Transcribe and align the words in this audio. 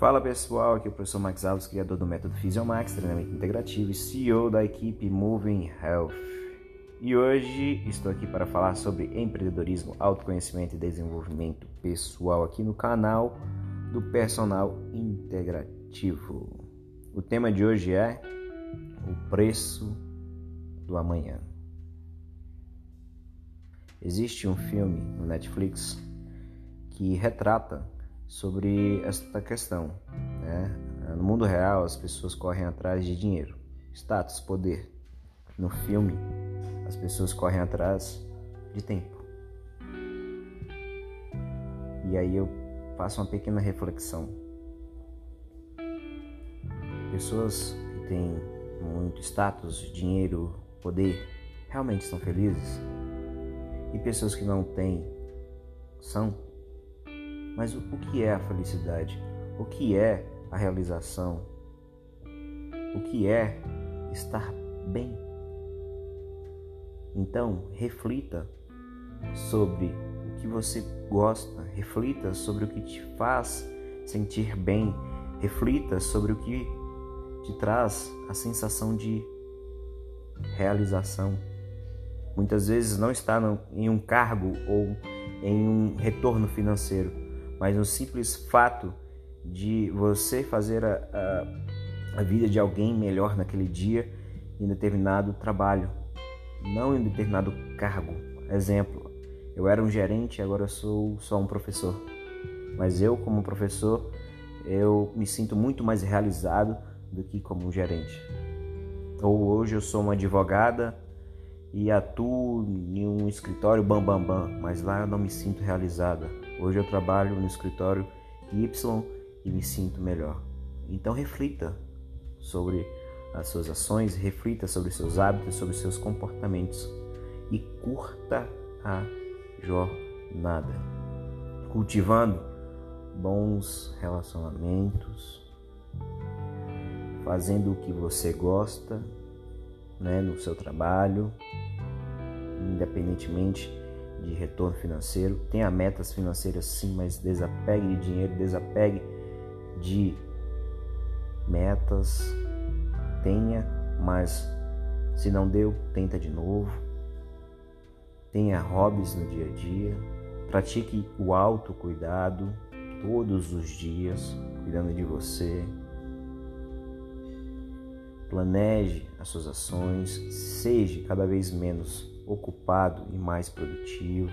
Fala 0.00 0.18
pessoal, 0.18 0.76
aqui 0.76 0.88
é 0.88 0.90
o 0.90 0.94
professor 0.94 1.18
Max 1.18 1.44
Alves, 1.44 1.66
criador 1.66 1.98
do 1.98 2.06
método 2.06 2.34
Physiomax, 2.36 2.94
treinamento 2.94 3.34
integrativo 3.34 3.90
e 3.90 3.94
CEO 3.94 4.50
da 4.50 4.64
equipe 4.64 5.10
Moving 5.10 5.70
Health. 5.82 6.14
E 7.02 7.14
hoje 7.14 7.86
estou 7.86 8.10
aqui 8.10 8.26
para 8.26 8.46
falar 8.46 8.76
sobre 8.76 9.04
empreendedorismo, 9.20 9.94
autoconhecimento 9.98 10.74
e 10.74 10.78
desenvolvimento 10.78 11.66
pessoal 11.82 12.44
aqui 12.44 12.62
no 12.62 12.72
canal 12.72 13.38
do 13.92 14.00
Personal 14.00 14.74
Integrativo. 14.94 16.66
O 17.12 17.20
tema 17.20 17.52
de 17.52 17.62
hoje 17.62 17.92
é 17.92 18.22
o 19.06 19.28
preço 19.28 19.94
do 20.86 20.96
amanhã. 20.96 21.42
Existe 24.00 24.48
um 24.48 24.56
filme 24.56 24.98
no 24.98 25.26
Netflix 25.26 26.02
que 26.88 27.12
retrata 27.16 27.99
sobre 28.30 29.02
esta 29.02 29.40
questão. 29.40 29.90
Né? 30.40 31.14
No 31.16 31.22
mundo 31.24 31.44
real, 31.44 31.82
as 31.82 31.96
pessoas 31.96 32.32
correm 32.32 32.64
atrás 32.64 33.04
de 33.04 33.16
dinheiro, 33.16 33.56
status, 33.92 34.38
poder. 34.38 34.88
No 35.58 35.68
filme, 35.68 36.14
as 36.86 36.94
pessoas 36.94 37.34
correm 37.34 37.58
atrás 37.58 38.24
de 38.72 38.82
tempo. 38.82 39.20
E 42.08 42.16
aí 42.16 42.36
eu 42.36 42.48
faço 42.96 43.20
uma 43.20 43.28
pequena 43.28 43.60
reflexão. 43.60 44.28
Pessoas 47.10 47.76
que 47.92 48.08
têm 48.08 48.36
muito 48.80 49.20
status, 49.20 49.92
dinheiro, 49.92 50.54
poder, 50.80 51.28
realmente 51.68 52.04
são 52.04 52.18
felizes? 52.20 52.80
E 53.92 53.98
pessoas 53.98 54.36
que 54.36 54.44
não 54.44 54.62
têm 54.62 55.04
são 56.00 56.32
mas 57.56 57.74
o 57.74 57.80
que 57.98 58.22
é 58.22 58.34
a 58.34 58.40
felicidade? 58.40 59.22
O 59.58 59.64
que 59.64 59.96
é 59.96 60.26
a 60.50 60.56
realização? 60.56 61.42
O 62.94 63.00
que 63.02 63.26
é 63.26 63.60
estar 64.12 64.52
bem? 64.88 65.16
Então, 67.14 67.64
reflita 67.72 68.48
sobre 69.34 69.86
o 69.86 70.40
que 70.40 70.46
você 70.46 70.80
gosta, 71.08 71.62
reflita 71.74 72.32
sobre 72.34 72.64
o 72.64 72.68
que 72.68 72.80
te 72.80 73.00
faz 73.16 73.68
sentir 74.06 74.56
bem, 74.56 74.94
reflita 75.40 76.00
sobre 76.00 76.32
o 76.32 76.36
que 76.36 76.66
te 77.44 77.58
traz 77.58 78.10
a 78.28 78.34
sensação 78.34 78.96
de 78.96 79.22
realização. 80.56 81.38
Muitas 82.36 82.68
vezes 82.68 82.98
não 82.98 83.10
está 83.10 83.40
em 83.72 83.88
um 83.88 83.98
cargo 83.98 84.52
ou 84.68 84.96
em 85.42 85.68
um 85.68 85.96
retorno 85.96 86.48
financeiro, 86.48 87.10
mas 87.60 87.76
no 87.76 87.84
simples 87.84 88.34
fato 88.34 88.92
de 89.44 89.90
você 89.90 90.42
fazer 90.42 90.82
a, 90.82 90.94
a, 92.16 92.20
a 92.20 92.22
vida 92.22 92.48
de 92.48 92.58
alguém 92.58 92.96
melhor 92.96 93.36
naquele 93.36 93.68
dia 93.68 94.10
em 94.58 94.66
determinado 94.66 95.34
trabalho, 95.34 95.90
não 96.62 96.96
em 96.96 97.04
determinado 97.04 97.52
cargo. 97.76 98.14
Exemplo, 98.50 99.10
eu 99.54 99.68
era 99.68 99.82
um 99.82 99.90
gerente, 99.90 100.40
agora 100.40 100.66
sou 100.66 101.18
só 101.20 101.38
um 101.38 101.46
professor. 101.46 101.94
Mas 102.78 103.02
eu, 103.02 103.16
como 103.18 103.42
professor, 103.42 104.10
eu 104.64 105.12
me 105.14 105.26
sinto 105.26 105.54
muito 105.54 105.84
mais 105.84 106.02
realizado 106.02 106.76
do 107.12 107.22
que 107.22 107.40
como 107.40 107.66
um 107.66 107.72
gerente. 107.72 108.22
Ou 109.22 109.48
hoje 109.48 109.74
eu 109.74 109.82
sou 109.82 110.00
uma 110.00 110.14
advogada 110.14 110.96
e 111.74 111.90
atuo 111.90 112.64
em 112.94 113.06
um 113.06 113.28
escritório 113.28 113.82
bam 113.82 114.02
bam 114.02 114.22
bam, 114.22 114.48
mas 114.60 114.82
lá 114.82 115.00
eu 115.00 115.06
não 115.06 115.18
me 115.18 115.28
sinto 115.28 115.62
realizada. 115.62 116.39
Hoje 116.60 116.78
eu 116.78 116.84
trabalho 116.84 117.34
no 117.34 117.46
escritório 117.46 118.06
Y 118.52 118.70
e 119.44 119.50
me 119.50 119.62
sinto 119.62 119.98
melhor. 119.98 120.42
Então 120.90 121.14
reflita 121.14 121.74
sobre 122.38 122.86
as 123.32 123.48
suas 123.48 123.70
ações, 123.70 124.14
reflita 124.14 124.66
sobre 124.66 124.90
seus 124.90 125.18
hábitos, 125.18 125.54
sobre 125.54 125.74
seus 125.74 125.96
comportamentos 125.96 126.86
e 127.50 127.60
curta 127.82 128.46
a 128.84 129.02
jornada, 129.62 130.74
cultivando 131.72 132.38
bons 133.16 133.96
relacionamentos, 133.98 135.50
fazendo 137.24 137.72
o 137.72 137.76
que 137.76 137.92
você 137.92 138.34
gosta, 138.34 139.02
né, 139.98 140.20
no 140.20 140.36
seu 140.36 140.54
trabalho, 140.54 141.32
independentemente 142.70 143.79
de 144.22 144.34
retorno 144.34 144.74
financeiro. 144.74 145.40
Tenha 145.50 145.70
metas 145.70 146.12
financeiras 146.12 146.64
sim, 146.64 146.94
mas 146.94 147.18
desapegue 147.18 147.86
de 147.88 147.96
dinheiro, 147.96 148.34
desapegue 148.36 149.02
de 149.80 150.14
metas. 151.48 152.22
Tenha, 153.22 153.66
mas 154.00 154.48
se 155.14 155.30
não 155.30 155.48
deu, 155.48 155.74
tenta 155.92 156.18
de 156.18 156.30
novo. 156.30 156.70
Tenha 158.32 158.60
hobbies 158.60 159.14
no 159.14 159.26
dia 159.26 159.46
a 159.46 159.52
dia. 159.52 159.96
Pratique 160.50 161.08
o 161.18 161.34
autocuidado 161.34 162.52
todos 163.02 163.52
os 163.52 163.68
dias, 163.68 164.36
cuidando 164.62 164.92
de 164.92 165.04
você. 165.04 165.64
Planeje 168.28 169.08
as 169.18 169.28
suas 169.28 169.46
ações, 169.46 170.10
seja 170.32 171.04
cada 171.06 171.26
vez 171.26 171.50
menos 171.50 172.08
ocupado 172.32 173.06
e 173.12 173.18
mais 173.18 173.48
produtivo. 173.48 174.30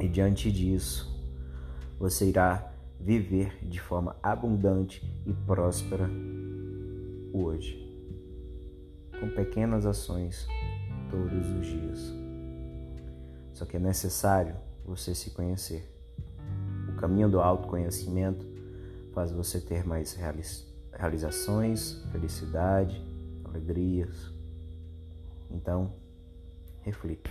E 0.00 0.08
diante 0.08 0.50
disso, 0.50 1.14
você 1.98 2.28
irá 2.28 2.72
viver 2.98 3.58
de 3.62 3.80
forma 3.80 4.16
abundante 4.22 5.02
e 5.26 5.32
próspera 5.32 6.08
hoje, 7.32 7.76
com 9.20 9.28
pequenas 9.30 9.86
ações 9.86 10.46
todos 11.10 11.48
os 11.50 11.66
dias. 11.66 12.14
Só 13.52 13.64
que 13.64 13.76
é 13.76 13.80
necessário 13.80 14.56
você 14.84 15.14
se 15.14 15.30
conhecer. 15.30 15.88
O 16.88 16.96
caminho 16.96 17.28
do 17.28 17.40
autoconhecimento 17.40 18.46
faz 19.12 19.30
você 19.30 19.60
ter 19.60 19.86
mais 19.86 20.18
realizações, 20.92 22.02
felicidade, 22.10 23.00
alegrias. 23.44 24.32
Então, 25.50 25.92
reflita. 26.84 27.30